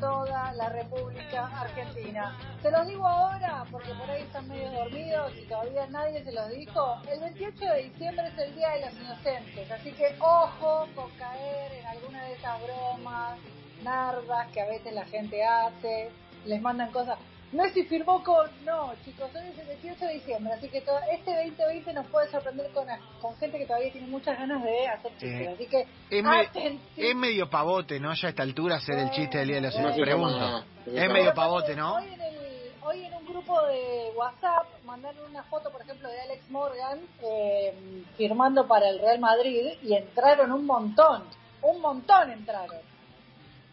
toda 0.00 0.52
la 0.52 0.68
República 0.68 1.46
Argentina. 1.46 2.36
Se 2.62 2.70
los 2.70 2.86
digo 2.86 3.06
ahora 3.06 3.64
porque 3.70 3.92
por 3.94 4.10
ahí 4.10 4.22
están 4.22 4.48
medio 4.48 4.70
dormidos 4.70 5.32
y 5.36 5.46
todavía 5.46 5.86
nadie 5.88 6.24
se 6.24 6.32
los 6.32 6.48
dijo. 6.50 6.96
El 7.10 7.20
28 7.20 7.64
de 7.64 7.82
diciembre 7.84 8.28
es 8.28 8.38
el 8.38 8.54
Día 8.54 8.70
de 8.70 8.80
los 8.86 8.94
Inocentes, 8.94 9.70
así 9.70 9.92
que 9.92 10.16
ojo 10.20 10.86
con 10.94 11.10
caer 11.12 11.72
en 11.72 11.86
alguna 11.86 12.22
de 12.24 12.32
esas 12.34 12.62
bromas 12.62 13.38
nardas 13.82 14.48
que 14.48 14.60
a 14.60 14.66
veces 14.66 14.92
la 14.92 15.04
gente 15.04 15.44
hace, 15.44 16.10
les 16.44 16.60
mandan 16.60 16.90
cosas. 16.90 17.18
Messi 17.52 17.84
firmó 17.84 18.22
con. 18.22 18.48
No, 18.64 18.92
chicos, 19.04 19.30
hoy 19.34 19.48
es 19.48 19.58
el 19.58 19.66
28 19.66 20.06
de 20.06 20.14
diciembre, 20.14 20.52
así 20.54 20.68
que 20.68 20.80
todo, 20.80 20.98
este 21.10 21.30
2020 21.30 21.92
nos 21.92 22.06
puede 22.06 22.30
sorprender 22.30 22.70
con, 22.72 22.86
con 23.20 23.36
gente 23.36 23.58
que 23.58 23.66
todavía 23.66 23.92
tiene 23.92 24.08
muchas 24.08 24.38
ganas 24.38 24.62
de 24.62 24.88
hacer 24.88 25.12
chistes. 25.18 25.48
así 25.48 25.66
que. 25.66 25.86
Es, 26.10 26.78
es, 26.96 27.14
medio 27.14 27.48
pavote, 27.48 28.00
¿no? 28.00 28.12
Ya 28.14 28.28
a 28.28 28.30
esta 28.30 28.42
altura 28.42 28.76
hacer 28.76 28.98
el 28.98 29.10
chiste 29.10 29.38
del 29.38 29.48
día 29.48 29.56
de 29.56 29.62
los 29.62 29.74
Inocentes. 29.74 30.04
Pregunto. 30.04 30.64
Es 30.86 31.10
medio 31.10 31.34
pavote, 31.34 31.76
¿no? 31.76 31.94
Hoy 31.94 32.12
en, 32.12 32.20
el, 32.20 32.36
hoy 32.82 33.04
en 33.04 33.14
un 33.14 33.26
grupo 33.26 33.62
de 33.66 34.10
WhatsApp 34.16 34.66
mandaron 34.84 35.30
una 35.30 35.42
foto, 35.44 35.70
por 35.70 35.82
ejemplo, 35.82 36.08
de 36.08 36.20
Alex 36.20 36.50
Morgan 36.50 37.00
eh, 37.22 38.04
firmando 38.16 38.66
para 38.66 38.88
el 38.88 38.98
Real 38.98 39.20
Madrid 39.20 39.74
y 39.82 39.94
entraron 39.94 40.50
un 40.50 40.66
montón. 40.66 41.22
Un 41.62 41.80
montón 41.80 42.30
entraron. 42.30 42.93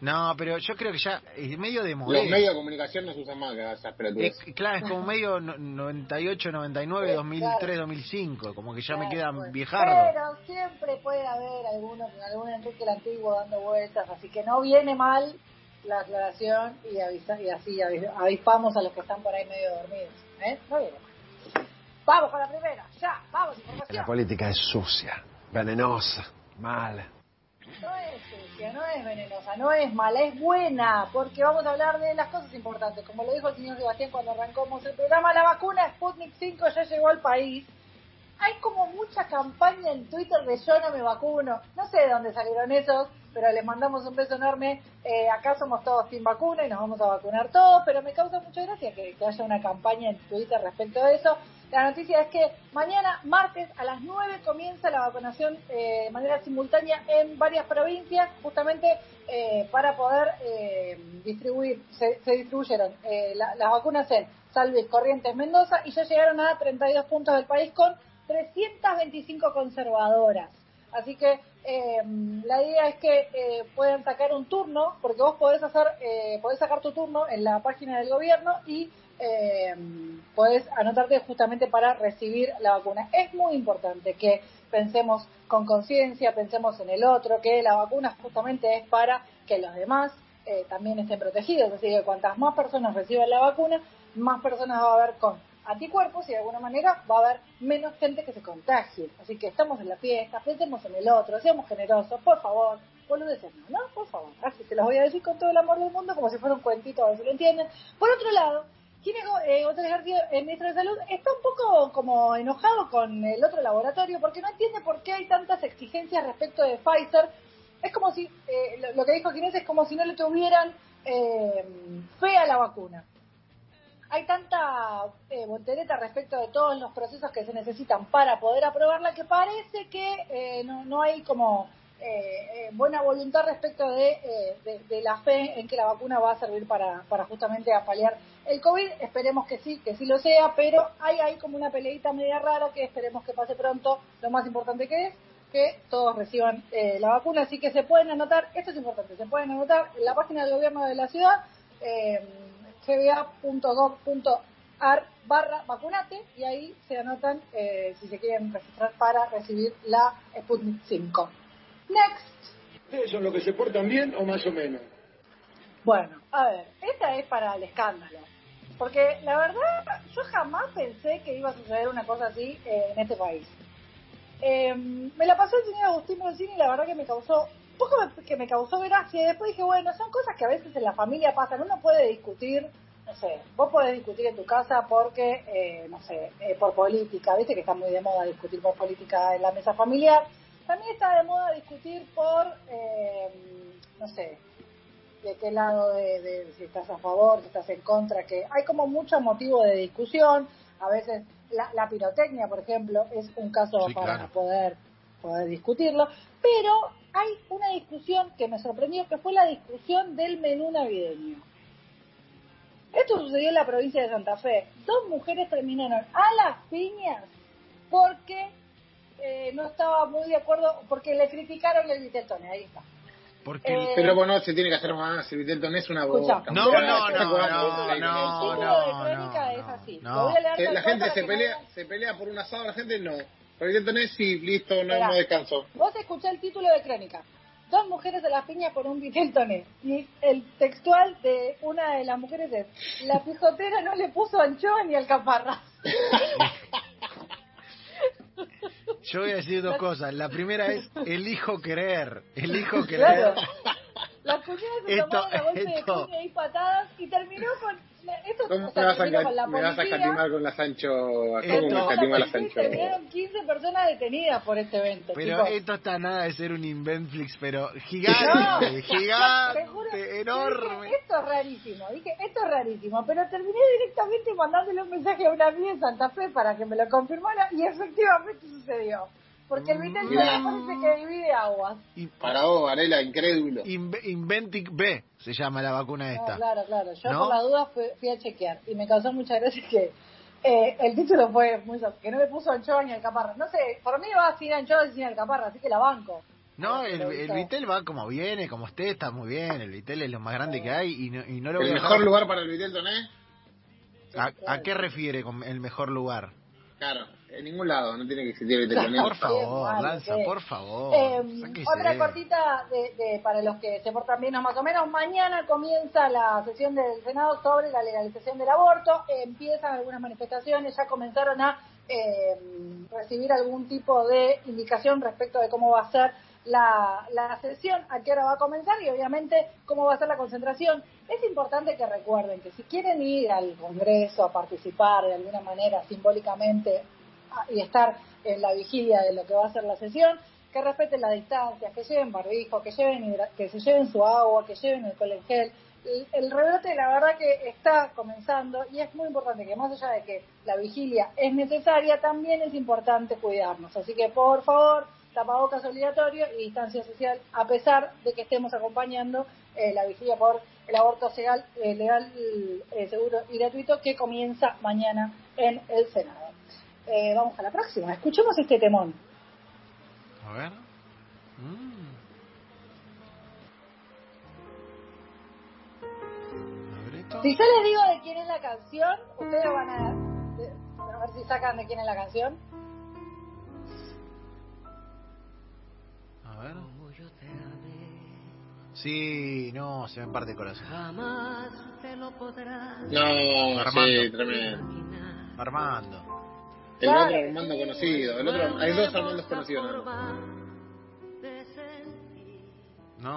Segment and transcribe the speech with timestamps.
[0.02, 3.20] No, pero yo creo que ya es medio de Los medios de comunicación no se
[3.20, 8.82] usan más que esas es, Claro, es como medio 98, 99, 2003, 2005, como que
[8.82, 10.10] ya me quedan pues, viejardos.
[10.12, 14.96] Pero siempre puede haber alguno, algún Enrique el Antiguo dando vueltas, así que no viene
[14.96, 15.36] mal
[15.84, 20.14] la aclaración y, avisa, y así avispamos a los que están por ahí medio dormidos.
[20.44, 20.58] ¿eh?
[20.68, 21.66] No viene mal.
[22.04, 23.96] Vamos con la primera, ya, vamos, información.
[23.96, 26.26] La política es sucia, venenosa,
[26.58, 27.21] mala
[27.80, 32.00] no es sucia, no es venenosa, no es mala, es buena, porque vamos a hablar
[32.00, 33.04] de las cosas importantes.
[33.04, 36.84] Como lo dijo el señor Sebastián cuando arrancamos el programa, la vacuna Sputnik 5 ya
[36.84, 37.66] llegó al país.
[38.44, 41.60] Hay como mucha campaña en Twitter de yo no me vacuno.
[41.76, 44.82] No sé de dónde salieron esos, pero les mandamos un beso enorme.
[45.04, 48.40] Eh, acá somos todos sin vacuna y nos vamos a vacunar todos, pero me causa
[48.40, 51.36] mucha gracia que haya una campaña en Twitter respecto a eso.
[51.72, 56.38] La noticia es que mañana, martes, a las 9 comienza la vacunación eh, de manera
[56.42, 62.92] simultánea en varias provincias, justamente eh, para poder eh, distribuir, se, distribuyeron
[63.36, 67.94] las vacunas en Salvis, Corrientes, Mendoza y ya llegaron a 32 puntos del país con
[68.26, 70.50] 325 conservadoras.
[70.92, 71.40] Así que
[72.44, 75.86] la idea es que puedan sacar un turno, porque vos podés hacer,
[76.42, 79.74] podés sacar tu turno en la página del gobierno y eh,
[80.34, 83.08] podés anotarte justamente para recibir la vacuna.
[83.12, 88.78] Es muy importante que pensemos con conciencia, pensemos en el otro, que la vacuna justamente
[88.78, 90.12] es para que los demás
[90.46, 91.70] eh, también estén protegidos.
[91.72, 93.80] Decir, que cuantas más personas reciban la vacuna,
[94.14, 97.94] más personas va a haber con anticuerpos y de alguna manera va a haber menos
[97.98, 99.10] gente que se contagie.
[99.20, 103.54] Así que estamos en la fiesta, pensemos en el otro, seamos generosos, por favor, boludeces
[103.54, 103.78] no, ¿no?
[103.94, 104.30] Por favor.
[104.42, 106.54] Así te los voy a decir con todo el amor del mundo, como si fuera
[106.54, 107.68] un cuentito, a ver si lo entienden.
[107.98, 108.64] Por otro lado,
[109.02, 110.96] ¿Quién es eh, González García, el ministro de Salud?
[111.10, 115.26] Está un poco como enojado con el otro laboratorio porque no entiende por qué hay
[115.26, 117.28] tantas exigencias respecto de Pfizer.
[117.82, 120.72] Es como si, eh, lo, que dijo Ginés es como si no le tuvieran
[121.04, 121.64] eh,
[122.20, 123.04] fe a la vacuna.
[124.08, 125.46] Hay tanta eh,
[126.00, 130.64] respecto de todos los procesos que se necesitan para poder aprobarla que parece que eh,
[130.64, 131.68] no, no hay como
[132.04, 136.38] eh, eh, buena voluntad respecto eh, de, la fe en que la vacuna va a
[136.40, 138.90] servir para, para justamente apalear el COVID.
[138.98, 142.70] Esperemos que sí, que sí lo sea, pero hay ahí como una peleita media rara
[142.74, 144.00] que esperemos que pase pronto.
[144.20, 145.14] Lo más importante que es
[145.52, 146.64] que todos reciban
[146.98, 150.14] la vacuna, así que se pueden anotar, esto es importante, se pueden anotar en la
[150.14, 151.44] página del gobierno de la ciudad,
[151.80, 152.20] eh,
[152.86, 157.40] gba.gov.ar barra vacunate y ahí se anotan
[158.00, 161.30] si se quieren registrar para recibir la Sputnik 5.
[161.88, 163.10] Next.
[163.10, 164.80] ¿Son los que se portan bien o más o menos?
[165.84, 168.18] Bueno, a ver, esta es para el escándalo.
[168.78, 173.00] Porque la verdad, yo jamás pensé que iba a suceder una cosa así eh, en
[173.00, 173.46] este país.
[174.42, 177.48] Em, me la pasó el señor Agustín Rossini y la verdad que me causó,
[177.78, 179.22] poco que me causó gracia.
[179.22, 181.62] Y después dije, bueno, son cosas que a veces en la familia pasan.
[181.62, 182.68] Uno puede discutir,
[183.06, 187.36] no sé, vos podés discutir en tu casa porque, eh, no sé, eh, por política.
[187.36, 190.26] Viste que está muy de moda discutir por política en la mesa familiar
[190.66, 193.28] también está de moda discutir por, eh,
[193.98, 194.38] no sé,
[195.22, 198.86] de qué lado de, si estás a favor, si estás en contra, que hay como
[198.86, 200.48] mucho motivo de discusión.
[200.82, 204.76] A veces la, pirotecnia, por ejemplo, es un caso para poder,
[205.20, 206.08] poder discutirlo.
[206.42, 211.36] Pero hay una discusión que me sorprendió, que fue la discusión del menú navideño.
[212.92, 214.66] Esto sucedió en la provincia de Santa Fe.
[214.84, 217.24] Dos mujeres terminaron a las piñas
[217.88, 218.50] porque
[219.20, 222.82] eh, no estaba muy de acuerdo porque le criticaron el Viteltoné, ahí está.
[223.44, 226.42] Porque eh, pero bueno, se tiene que hacer más, el Viteltoné es una boca.
[226.52, 227.48] No, no, no, no,
[227.98, 230.00] no, no, de crónica es así.
[230.02, 233.12] La gente se pelea, se pelea por un asado, la gente no.
[233.58, 235.66] Pero el Viteltoné sí, listo, no, no descanso.
[235.74, 237.22] Vos escuché el título de crónica.
[237.70, 239.64] Dos mujeres de las piñas por un Viteltoné.
[239.82, 244.84] Y el textual de una de las mujeres es, la pijotera no le puso anchoa
[244.84, 245.62] ni alcaparra.
[249.12, 250.14] Yo voy a decir dos cosas.
[250.14, 252.22] La primera es elijo creer.
[252.34, 253.34] Elijo creer.
[253.34, 253.34] Claro.
[254.24, 257.91] Las cuñadas se Esto- tomaron a golpe esto- de y patadas y terminó con...
[258.26, 260.88] Esto ¿Cómo me vas a, la me vas a catimar con la Sancho?
[260.88, 262.54] ¿Cómo Esto- me catima la Sancho?
[262.54, 265.12] terminaron 15 personas detenidas por este evento.
[265.14, 265.48] Pero chicos.
[265.50, 268.18] esto está nada de ser un Inventflix, pero gigante,
[268.66, 269.66] Te juro, gigante,
[269.96, 270.88] dije, enorme.
[271.00, 275.46] esto es rarísimo, dije, esto es rarísimo, pero terminé directamente mandándole un mensaje a una
[275.46, 279.06] amiga en Santa Fe para que me lo confirmara y efectivamente sucedió.
[279.52, 280.38] Porque el Vitel Mirá.
[280.38, 281.76] me parece que divide aguas.
[281.94, 283.62] Y- Para vos, Varela, incrédulo.
[283.64, 286.36] Inve- Inventic B se llama la vacuna No, esta.
[286.36, 286.92] claro, claro.
[286.94, 287.18] Yo ¿No?
[287.26, 289.92] por la duda fui, fui a chequear y me causó mucha gracia que
[290.42, 293.34] eh, el título fue muy que no me puso anchoa ni alcaparra.
[293.36, 296.22] No sé, por mí va sin anchoa y sin alcaparra, así que la banco.
[296.56, 297.32] No, el, el.
[297.32, 299.60] Vitel va como viene, como esté, está muy bien.
[299.60, 301.72] El Vitel es lo más grande que hay y no, y no lo voy ¿El
[301.72, 303.08] a mejor dejar- lugar para el Vitel Toné?
[304.16, 306.30] ¿A, a qué refiere con el mejor lugar?
[306.78, 307.06] Claro,
[307.38, 309.00] en ningún lado, no tiene que existir Toné.
[309.02, 310.94] Por favor, Lanza, por favor.
[310.94, 311.22] Eh,
[311.66, 314.88] otra cortita de, de- para los que se portan bien o más o menos.
[314.88, 319.04] Mañana comienza la sesión del Senado sobre la legalización del aborto.
[319.08, 321.58] Empiezan algunas manifestaciones, ya comenzaron a
[321.88, 322.36] eh,
[322.90, 326.12] recibir algún tipo de indicación respecto de cómo va a ser
[326.44, 330.08] la, la sesión, a qué hora va a comenzar y obviamente cómo va a ser
[330.08, 330.82] la concentración.
[331.08, 335.82] Es importante que recuerden que si quieren ir al Congreso a participar de alguna manera
[335.88, 336.82] simbólicamente
[337.50, 340.18] y estar en la vigilia de lo que va a ser la sesión,
[340.52, 344.54] que respeten las distancias, que lleven barbijo, que lleven que se lleven su agua, que
[344.54, 345.52] lleven el en gel.
[345.84, 349.94] El, el rebrote la verdad que está comenzando y es muy importante que más allá
[349.94, 353.76] de que la vigilia es necesaria, también es importante cuidarnos.
[353.76, 359.26] Así que por favor, tapabocas obligatorio y distancia social, a pesar de que estemos acompañando
[359.56, 365.12] eh, la vigilia por el aborto legal, eh, eh, seguro y gratuito que comienza mañana
[365.36, 366.31] en el Senado.
[366.86, 367.92] Eh, vamos a la próxima.
[367.92, 368.94] Escuchemos este temón.
[370.26, 370.52] A ver.
[371.38, 371.92] Mm.
[377.22, 381.56] Si yo les digo de quién es la canción, ustedes van a, ver si sacan
[381.56, 382.36] de quién es la canción.
[386.24, 386.54] A ver.
[388.74, 390.66] Sí, no, se me parte el corazón.
[390.66, 391.50] Jamás
[391.82, 394.02] te lo podrás No, Armando.
[394.02, 395.40] sí, tremendo.
[395.40, 396.11] Armando.
[396.82, 397.04] El Claro.
[397.06, 399.84] otro Armando conocido, el otro, hay dos Armandos conocidos.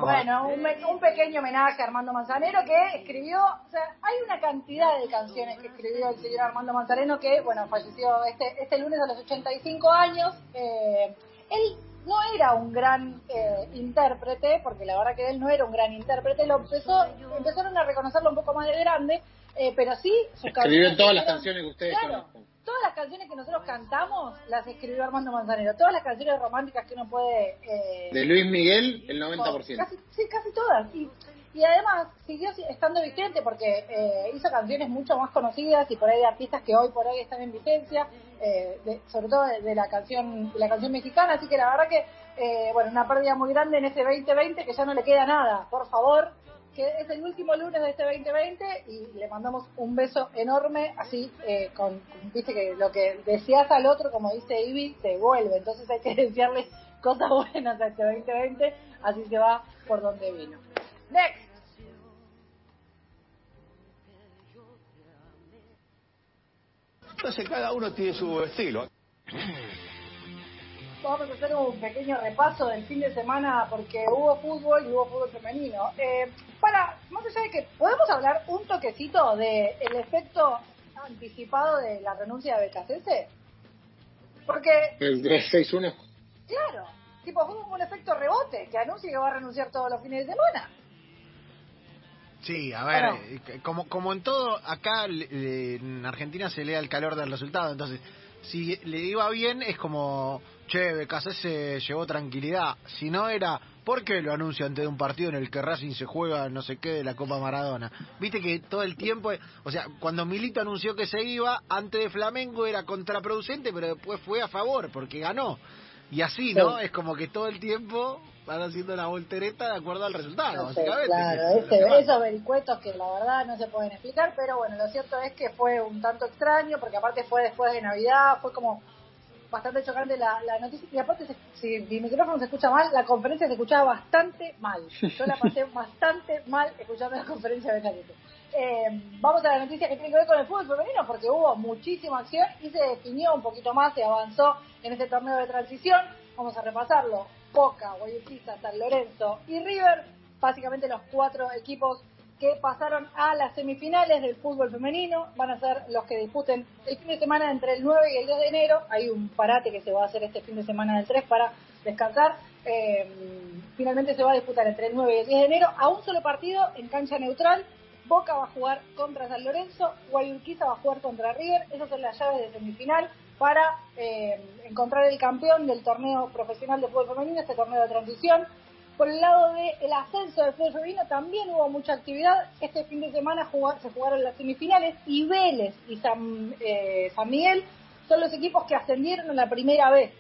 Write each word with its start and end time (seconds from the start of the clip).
Bueno, 0.02 0.48
un, 0.48 0.62
me- 0.64 0.84
un 0.86 1.00
pequeño 1.00 1.40
homenaje 1.42 1.80
a 1.82 1.86
Armando 1.86 2.12
Manzanero 2.12 2.60
que 2.66 2.98
escribió, 2.98 3.38
o 3.40 3.70
sea, 3.70 3.82
hay 4.02 4.16
una 4.26 4.40
cantidad 4.40 5.00
de 5.00 5.08
canciones 5.08 5.60
que 5.60 5.68
escribió 5.68 6.10
el 6.10 6.18
señor 6.18 6.42
Armando 6.42 6.74
Manzanero 6.74 7.20
que, 7.20 7.42
bueno, 7.42 7.68
falleció 7.68 8.24
este, 8.26 8.46
este 8.64 8.80
lunes 8.80 9.00
a 9.00 9.06
los 9.06 9.18
85 9.20 9.92
años. 9.92 10.34
Eh, 10.56 11.14
él 11.52 11.78
no 12.08 12.16
era 12.36 12.54
un 12.56 12.72
gran 12.74 13.22
eh, 13.30 13.68
intérprete, 13.74 14.60
porque 14.64 14.86
la 14.86 14.98
verdad 14.98 15.16
que 15.16 15.30
él 15.30 15.40
no 15.40 15.50
era 15.50 15.66
un 15.66 15.72
gran 15.72 15.94
intérprete, 15.94 16.48
lo 16.48 16.58
empezó, 16.58 17.06
empezaron 17.38 17.78
a 17.78 17.84
reconocerlo 17.84 18.30
un 18.30 18.36
poco 18.36 18.54
más 18.56 18.68
de 18.68 18.80
grande, 18.80 19.22
eh, 19.56 19.72
pero 19.76 19.96
sí 19.98 20.12
sus 20.34 20.46
Escribió 20.46 20.54
canciones 20.54 20.98
todas 20.98 21.14
las 21.16 21.26
canciones 21.26 21.62
que 21.64 21.70
ustedes 21.70 21.98
Claro, 22.00 22.24
conocen. 22.24 22.46
Todas 22.66 22.82
las 22.84 22.94
canciones 22.94 23.30
que 23.30 23.36
nosotros 23.36 23.64
cantamos 23.66 24.36
las 24.50 24.66
escribió 24.68 25.04
Armando 25.04 25.32
Manzanero, 25.32 25.76
todas 25.76 25.94
las 25.94 26.04
canciones 26.04 26.40
románticas 26.40 26.86
que 26.88 26.96
uno 26.96 27.08
puede... 27.10 27.58
eh, 27.62 28.10
De 28.12 28.26
Luis 28.26 28.46
Miguel, 28.46 29.06
el 29.08 29.22
90%. 29.22 29.78
Casi, 29.78 29.96
sí, 30.12 30.24
casi 30.30 30.52
todas. 30.54 30.94
Y, 30.96 31.10
y 31.54 31.64
además 31.64 32.08
siguió 32.26 32.52
si- 32.54 32.64
estando 32.64 33.02
vigente 33.02 33.42
porque 33.42 33.86
eh, 33.88 34.32
hizo 34.34 34.50
canciones 34.50 34.90
mucho 34.90 35.18
más 35.18 35.30
conocidas 35.32 35.90
y 35.90 35.96
por 35.96 36.10
ahí 36.10 36.20
de 36.20 36.26
artistas 36.26 36.62
que 36.64 36.76
hoy 36.76 36.90
por 36.90 37.08
hoy 37.08 37.20
están 37.22 37.42
en 37.42 37.52
vigencia, 37.54 38.08
eh, 38.42 38.80
de- 38.84 39.00
sobre 39.08 39.30
todo 39.30 39.44
de, 39.46 39.62
de 39.62 39.76
la 39.76 39.88
canción 39.88 40.52
de 40.52 40.60
la 40.60 40.68
canción 40.68 40.92
mexicana. 40.92 41.34
Así 41.36 41.48
que 41.48 41.56
la 41.58 41.70
verdad 41.70 41.88
que, 41.88 42.06
eh, 42.38 42.72
bueno, 42.74 42.92
una 42.92 43.08
pérdida 43.08 43.36
muy 43.36 43.54
grande 43.54 43.78
en 43.78 43.86
este 43.86 44.04
2020 44.04 44.66
que 44.66 44.74
ya 44.74 44.84
no 44.86 44.94
le 44.94 45.04
queda 45.04 45.26
nada. 45.26 45.68
Por 45.70 45.88
favor, 45.88 46.32
que 46.76 46.86
es 47.00 47.10
el 47.10 47.24
último 47.24 47.56
lunes 47.56 47.82
de 47.82 47.90
este 47.90 48.04
2020 48.04 48.84
y 48.88 49.18
le 49.18 49.28
mandamos 49.30 49.66
un 49.78 49.96
beso 49.96 50.30
enorme, 50.36 50.94
así, 50.98 51.32
eh, 51.48 51.72
con, 51.74 52.02
viste 52.34 52.54
que 52.54 52.76
lo 52.76 52.92
que 52.92 53.22
deseas 53.26 53.72
al 53.72 53.86
otro, 53.86 54.12
como 54.12 54.34
dice 54.34 54.62
Ivy, 54.62 54.98
te 55.02 55.18
vuelve. 55.18 55.58
Entonces 55.58 55.90
hay 55.90 56.02
que 56.02 56.14
desearle 56.14 56.68
cosas 57.02 57.30
buenas 57.30 57.80
a 57.80 57.88
este 57.88 58.04
2020, 58.04 58.74
así 59.04 59.24
se 59.26 59.38
va 59.38 59.64
por 59.88 60.02
donde 60.02 60.32
vino. 60.34 60.60
Next. 61.10 61.50
Entonces 67.12 67.50
cada 67.50 67.72
uno 67.72 67.94
tiene 67.94 68.14
su 68.14 68.42
estilo. 68.44 68.90
Vamos 71.06 71.30
a 71.30 71.34
hacer 71.34 71.56
un 71.56 71.80
pequeño 71.80 72.18
repaso 72.20 72.66
del 72.68 72.84
fin 72.86 73.00
de 73.00 73.14
semana 73.14 73.68
porque 73.70 74.06
hubo 74.12 74.36
fútbol 74.38 74.84
y 74.86 74.88
hubo 74.92 75.06
fútbol 75.06 75.30
femenino. 75.30 75.92
Eh, 75.98 76.32
para, 76.60 76.98
más 77.12 77.24
allá 77.26 77.42
de 77.42 77.50
que 77.52 77.68
podemos 77.78 78.10
hablar 78.10 78.44
un 78.48 78.66
toquecito 78.66 79.36
de 79.36 79.76
el 79.82 79.96
efecto 79.98 80.58
anticipado 81.06 81.78
de 81.78 82.02
la 82.02 82.16
renuncia 82.16 82.58
de 82.58 82.68
Becasese. 82.68 83.28
Porque, 84.48 84.72
El 85.00 85.22
361. 85.22 85.94
claro, 86.48 86.88
tipo 87.24 87.46
fue 87.46 87.56
como 87.56 87.74
un 87.76 87.82
efecto 87.82 88.14
rebote 88.16 88.68
que 88.72 88.78
anuncia 88.80 89.10
que 89.10 89.18
va 89.18 89.28
a 89.30 89.34
renunciar 89.36 89.70
todos 89.72 89.92
los 89.92 90.02
fines 90.02 90.26
de 90.26 90.34
semana. 90.34 90.70
Sí, 92.42 92.74
a 92.74 92.84
ver, 92.84 93.04
Bueno. 93.12 93.20
eh, 93.48 93.60
como, 93.64 93.88
como 93.90 94.12
en 94.14 94.22
todo, 94.22 94.58
acá 94.66 95.08
le- 95.08 95.28
le- 95.28 95.76
en 95.76 96.06
Argentina 96.06 96.50
se 96.50 96.64
lee 96.66 96.74
el 96.74 96.90
calor 96.90 97.16
del 97.16 97.30
resultado, 97.32 97.72
entonces, 97.72 98.00
si 98.44 98.76
le 98.86 99.00
iba 99.00 99.28
bien 99.32 99.64
es 99.64 99.78
como, 99.80 100.42
che, 100.68 100.94
Becasé 100.94 101.32
se 101.34 101.80
llevó 101.80 102.06
tranquilidad, 102.06 102.76
si 103.00 103.10
no 103.10 103.30
era, 103.30 103.60
¿por 103.84 104.04
qué 104.04 104.22
lo 104.22 104.34
anuncia 104.34 104.66
antes 104.66 104.84
de 104.84 104.88
un 104.88 104.98
partido 104.98 105.30
en 105.30 105.36
el 105.36 105.50
que 105.52 105.62
Racing 105.62 105.92
se 105.94 106.06
juega 106.06 106.50
no 106.50 106.62
sé 106.62 106.78
qué 106.78 106.90
de 106.94 107.04
la 107.04 107.16
Copa 107.16 107.38
Maradona? 107.40 107.92
Viste 108.20 108.42
que 108.42 108.60
todo 108.60 108.84
el 108.84 108.96
tiempo, 108.96 109.32
o 109.64 109.72
sea, 109.72 109.86
cuando 110.00 110.26
Milito 110.26 110.62
anunció 110.62 110.96
que 110.96 111.06
se 111.06 111.22
iba, 111.24 111.62
antes 111.70 112.02
de 112.04 112.10
Flamengo 112.10 112.66
era 112.66 112.84
contraproducente, 112.84 113.72
pero 113.74 113.96
después 113.96 114.20
fue 114.22 114.42
a 114.42 114.48
favor, 114.48 114.90
porque 114.92 115.20
ganó. 115.20 115.58
Y 116.12 116.22
así, 116.22 116.54
¿no? 116.54 116.78
Sí. 116.78 116.86
Es 116.86 116.92
como 116.92 117.16
que 117.16 117.28
todo 117.28 117.48
el 117.48 117.60
tiempo 117.60 118.22
van 118.46 118.62
haciendo 118.62 118.96
la 118.96 119.08
voltereta 119.08 119.72
de 119.72 119.78
acuerdo 119.80 120.06
al 120.06 120.14
resultado, 120.14 120.68
No 120.68 120.74
sé, 120.74 120.82
básicamente. 120.88 121.08
claro, 121.08 121.50
ese- 121.58 122.00
esos 122.00 122.20
vericuetos 122.22 122.80
que 122.80 122.94
la 122.94 123.12
verdad 123.14 123.46
no 123.48 123.58
se 123.58 123.68
pueden 123.68 123.92
explicar, 123.92 124.34
pero 124.36 124.58
bueno, 124.58 124.78
lo 124.78 124.88
cierto 124.90 125.20
es 125.22 125.34
que 125.34 125.50
fue 125.50 125.82
un 125.82 126.00
tanto 126.02 126.26
extraño, 126.26 126.78
porque 126.80 126.98
aparte 126.98 127.24
fue 127.24 127.42
después 127.42 127.74
de 127.74 127.82
Navidad, 127.82 128.38
fue 128.42 128.54
como 128.54 128.84
bastante 129.56 129.84
chocante 129.84 130.18
la, 130.18 130.42
la 130.44 130.60
noticia. 130.60 130.88
Y 130.92 130.98
aparte, 130.98 131.26
se- 131.26 131.36
si 131.56 131.80
mi 131.90 132.00
micrófono 132.02 132.38
se 132.38 132.46
escucha 132.46 132.70
mal, 132.70 132.90
la 132.94 133.04
conferencia 133.06 133.48
se 133.48 133.54
escuchaba 133.54 133.94
bastante 133.96 134.56
mal. 134.60 134.82
Yo 134.90 135.26
la 135.26 135.36
pasé 135.38 135.64
bastante 135.74 136.44
mal 136.48 136.72
escuchando 136.78 137.16
la 137.16 137.24
conferencia 137.26 137.74
de 137.74 137.80
Benedetto. 137.82 138.14
Eh, 138.58 139.02
vamos 139.20 139.44
a 139.44 139.50
la 139.50 139.60
noticia 139.66 139.88
que 139.90 139.96
tiene 139.96 140.10
que 140.12 140.16
ver 140.18 140.28
con 140.28 140.40
el 140.40 140.46
fútbol 140.46 140.68
femenino, 140.68 141.06
porque 141.08 141.30
hubo 141.30 141.56
muchísima 141.56 142.20
acción 142.20 142.46
y 142.62 142.70
se 142.70 142.80
definió 142.80 143.34
un 143.36 143.42
poquito 143.42 143.74
más, 143.74 143.94
se 143.94 144.04
avanzó 144.04 144.56
en 144.84 144.94
este 144.94 145.08
torneo 145.08 145.36
de 145.38 145.48
transición. 145.48 146.00
Vamos 146.38 146.56
a 146.58 146.62
repasarlo. 146.62 147.28
Boca, 147.54 147.94
Guayurquiza, 148.00 148.58
San 148.62 148.78
Lorenzo 148.78 149.40
y 149.48 149.60
River, 149.64 150.06
básicamente 150.42 150.88
los 150.90 151.02
cuatro 151.12 151.48
equipos 151.54 152.02
que 152.40 152.56
pasaron 152.62 153.08
a 153.16 153.34
las 153.36 153.56
semifinales 153.56 154.22
del 154.22 154.36
fútbol 154.36 154.72
femenino. 154.72 155.28
Van 155.36 155.52
a 155.52 155.60
ser 155.60 155.84
los 155.90 156.04
que 156.06 156.18
disputen 156.18 156.66
el 156.86 156.98
fin 156.98 157.08
de 157.08 157.20
semana 157.20 157.52
entre 157.52 157.76
el 157.76 157.84
9 157.84 158.14
y 158.14 158.18
el 158.18 158.28
10 158.28 158.40
de 158.40 158.48
enero. 158.48 158.82
Hay 158.90 159.10
un 159.10 159.30
parate 159.30 159.72
que 159.72 159.82
se 159.82 159.92
va 159.92 160.04
a 160.04 160.06
hacer 160.08 160.24
este 160.24 160.42
fin 160.42 160.56
de 160.56 160.64
semana 160.64 160.98
del 160.98 161.06
3 161.06 161.24
para 161.26 161.54
descansar. 161.84 162.36
Eh, 162.66 163.08
finalmente 163.78 164.16
se 164.16 164.24
va 164.24 164.32
a 164.32 164.36
disputar 164.36 164.68
entre 164.68 164.88
el 164.88 164.96
9 164.96 165.14
y 165.14 165.20
el 165.20 165.28
10 165.28 165.40
de 165.40 165.46
enero 165.46 165.68
a 165.78 165.88
un 165.88 166.04
solo 166.04 166.22
partido 166.22 166.62
en 166.76 166.88
cancha 166.88 167.20
neutral. 167.20 167.64
Boca 168.08 168.36
va 168.36 168.44
a 168.44 168.48
jugar 168.48 168.82
contra 168.96 169.28
San 169.28 169.44
Lorenzo, 169.44 169.92
Guayurquiza 170.12 170.66
va 170.66 170.74
a 170.74 170.78
jugar 170.78 171.02
contra 171.02 171.34
River. 171.34 171.64
Esas 171.72 171.90
son 171.90 172.02
las 172.02 172.20
llaves 172.20 172.42
de 172.42 172.60
semifinal 172.60 173.10
para 173.40 173.78
eh, 173.98 174.40
encontrar 174.66 175.06
el 175.06 175.18
campeón 175.18 175.68
del 175.68 175.84
torneo 175.84 176.30
profesional 176.32 176.82
de 176.82 176.88
fútbol 176.88 177.08
femenino, 177.08 177.42
este 177.42 177.56
torneo 177.56 177.82
de 177.82 177.90
transición. 177.90 178.46
Por 178.98 179.10
el 179.10 179.20
lado 179.20 179.54
del 179.54 179.92
ascenso 179.92 180.42
del 180.44 180.54
fútbol 180.54 180.72
femenino 180.74 181.02
también 181.10 181.50
hubo 181.50 181.68
mucha 181.70 181.94
actividad. 181.94 182.50
Este 182.62 182.86
fin 182.86 183.02
de 183.02 183.12
semana 183.12 183.46
juga- 183.46 183.78
se 183.82 183.90
jugaron 183.90 184.24
las 184.24 184.36
semifinales 184.36 184.96
y 185.06 185.26
Vélez 185.26 185.74
y 185.90 185.98
San, 185.98 186.56
eh, 186.62 187.12
San 187.14 187.30
Miguel 187.30 187.64
son 188.08 188.22
los 188.22 188.32
equipos 188.34 188.64
que 188.66 188.76
ascendieron 188.76 189.30
en 189.30 189.36
la 189.36 189.50
primera 189.50 189.90
vez. 189.90 190.12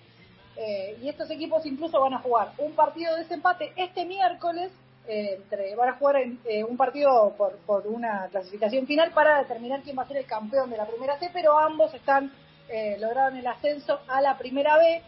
Eh, 0.58 0.98
y 1.01 1.08
estos 1.10 1.29
equipos 1.32 1.65
incluso 1.65 2.00
van 2.01 2.13
a 2.15 2.20
jugar 2.20 2.51
un 2.58 2.74
partido 2.74 3.13
de 3.15 3.22
desempate 3.24 3.72
este 3.75 4.05
miércoles. 4.05 4.72
eh, 5.08 5.36
entre, 5.36 5.75
van 5.75 5.89
a 5.89 5.94
jugar 5.98 6.15
en, 6.15 6.39
eh, 6.46 6.63
un 6.63 6.77
partido 6.77 7.36
por, 7.38 7.58
por 7.67 7.86
una 7.86 8.27
clasificación 8.32 8.88
final 8.88 9.12
para 9.12 9.38
determinar 9.38 9.82
quién 9.84 9.96
va 9.96 10.01
a 10.01 10.08
ser 10.08 10.17
el 10.17 10.25
campeón 10.25 10.72
de 10.72 10.77
la 10.77 10.88
primera 10.88 11.20
C, 11.20 11.29
pero 11.32 11.60
ambos 11.60 11.94
están 11.94 12.32
lograron 13.00 13.38
el 13.38 13.46
ascenso 13.46 14.00
a 14.08 14.20
la 14.22 14.36
primera 14.39 14.79
B 14.79 15.03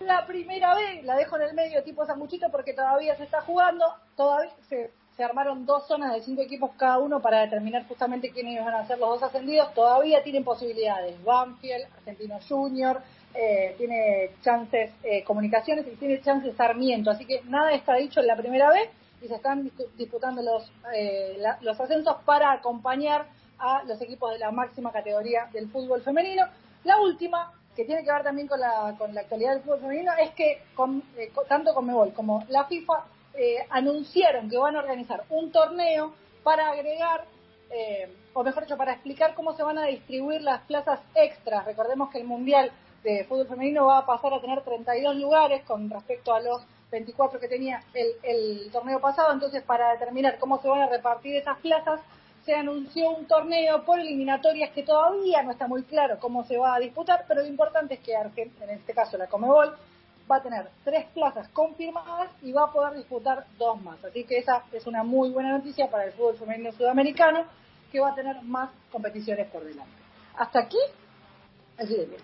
la 0.00 0.26
primera 0.26 0.74
vez, 0.74 1.04
la 1.04 1.16
dejo 1.16 1.36
en 1.36 1.42
el 1.42 1.54
medio 1.54 1.82
tipo 1.82 2.06
sanguchito 2.06 2.48
porque 2.50 2.72
todavía 2.72 3.16
se 3.16 3.24
está 3.24 3.40
jugando, 3.42 3.84
todavía 4.16 4.50
se, 4.68 4.90
se 5.16 5.24
armaron 5.24 5.66
dos 5.66 5.86
zonas 5.88 6.12
de 6.14 6.22
cinco 6.22 6.42
equipos 6.42 6.70
cada 6.76 6.98
uno 6.98 7.20
para 7.20 7.40
determinar 7.40 7.86
justamente 7.88 8.30
quiénes 8.30 8.64
van 8.64 8.74
a 8.74 8.86
ser 8.86 8.98
los 8.98 9.08
dos 9.08 9.22
ascendidos, 9.24 9.74
todavía 9.74 10.22
tienen 10.22 10.44
posibilidades, 10.44 11.22
Banfield, 11.24 11.86
Argentino 11.98 12.38
Junior, 12.48 13.00
eh, 13.34 13.74
tiene 13.76 14.30
chances 14.42 14.90
eh, 15.02 15.22
Comunicaciones 15.24 15.86
y 15.86 15.96
tiene 15.96 16.20
chances 16.22 16.54
Sarmiento, 16.56 17.10
así 17.10 17.26
que 17.26 17.42
nada 17.44 17.72
está 17.72 17.94
dicho 17.94 18.20
en 18.20 18.26
la 18.28 18.36
primera 18.36 18.70
vez 18.70 18.88
y 19.20 19.26
se 19.26 19.34
están 19.34 19.70
disputando 19.96 20.42
los, 20.42 20.70
eh, 20.94 21.36
la- 21.38 21.58
los 21.60 21.78
ascensos 21.80 22.16
para 22.24 22.52
acompañar 22.52 23.26
a 23.58 23.82
los 23.82 24.00
equipos 24.00 24.32
de 24.32 24.38
la 24.38 24.52
máxima 24.52 24.92
categoría 24.92 25.48
del 25.52 25.68
fútbol 25.68 26.00
femenino. 26.02 26.44
La 26.84 27.00
última, 27.00 27.52
que 27.78 27.84
tiene 27.84 28.02
que 28.02 28.10
ver 28.12 28.24
también 28.24 28.48
con 28.48 28.58
la, 28.58 28.96
con 28.98 29.14
la 29.14 29.20
actualidad 29.20 29.52
del 29.52 29.62
fútbol 29.62 29.78
femenino, 29.82 30.10
es 30.20 30.30
que 30.32 30.62
con, 30.74 31.00
eh, 31.16 31.30
co- 31.32 31.44
tanto 31.44 31.72
Conmebol 31.74 32.12
como 32.12 32.44
la 32.48 32.64
FIFA 32.64 33.04
eh, 33.34 33.64
anunciaron 33.70 34.50
que 34.50 34.58
van 34.58 34.74
a 34.74 34.80
organizar 34.80 35.22
un 35.30 35.52
torneo 35.52 36.12
para 36.42 36.70
agregar, 36.70 37.24
eh, 37.70 38.12
o 38.34 38.42
mejor 38.42 38.64
dicho, 38.64 38.76
para 38.76 38.94
explicar 38.94 39.34
cómo 39.34 39.54
se 39.54 39.62
van 39.62 39.78
a 39.78 39.84
distribuir 39.84 40.42
las 40.42 40.62
plazas 40.62 40.98
extras. 41.14 41.64
Recordemos 41.66 42.10
que 42.10 42.18
el 42.18 42.24
Mundial 42.24 42.72
de 43.04 43.24
Fútbol 43.28 43.46
Femenino 43.46 43.86
va 43.86 43.98
a 43.98 44.06
pasar 44.06 44.34
a 44.34 44.40
tener 44.40 44.60
32 44.62 45.14
lugares 45.14 45.62
con 45.62 45.88
respecto 45.88 46.34
a 46.34 46.40
los 46.40 46.60
24 46.90 47.38
que 47.38 47.46
tenía 47.46 47.80
el, 47.94 48.08
el 48.24 48.72
torneo 48.72 48.98
pasado, 49.00 49.32
entonces 49.32 49.62
para 49.62 49.92
determinar 49.92 50.38
cómo 50.40 50.60
se 50.60 50.66
van 50.66 50.80
a 50.80 50.88
repartir 50.88 51.36
esas 51.36 51.58
plazas, 51.58 52.00
se 52.48 52.54
anunció 52.54 53.10
un 53.10 53.26
torneo 53.26 53.84
por 53.84 54.00
eliminatorias 54.00 54.70
que 54.70 54.82
todavía 54.82 55.42
no 55.42 55.50
está 55.50 55.68
muy 55.68 55.82
claro 55.82 56.18
cómo 56.18 56.44
se 56.44 56.56
va 56.56 56.76
a 56.76 56.78
disputar, 56.78 57.26
pero 57.28 57.42
lo 57.42 57.46
importante 57.46 57.96
es 57.96 58.00
que 58.00 58.16
Argentina, 58.16 58.64
en 58.72 58.78
este 58.78 58.94
caso 58.94 59.18
la 59.18 59.26
Comebol, 59.26 59.76
va 60.30 60.36
a 60.36 60.42
tener 60.42 60.70
tres 60.82 61.04
plazas 61.12 61.46
confirmadas 61.50 62.30
y 62.40 62.50
va 62.52 62.64
a 62.64 62.72
poder 62.72 62.94
disputar 62.94 63.44
dos 63.58 63.82
más. 63.82 64.02
Así 64.02 64.24
que 64.24 64.38
esa 64.38 64.64
es 64.72 64.86
una 64.86 65.02
muy 65.02 65.28
buena 65.28 65.58
noticia 65.58 65.90
para 65.90 66.04
el 66.04 66.12
fútbol 66.12 66.38
femenino 66.38 66.72
sudamericano, 66.72 67.44
que 67.92 68.00
va 68.00 68.12
a 68.12 68.14
tener 68.14 68.40
más 68.40 68.70
competiciones 68.90 69.46
por 69.48 69.62
delante. 69.62 69.92
Hasta 70.38 70.60
aquí, 70.60 70.78
el 71.76 71.86
video. 71.86 72.16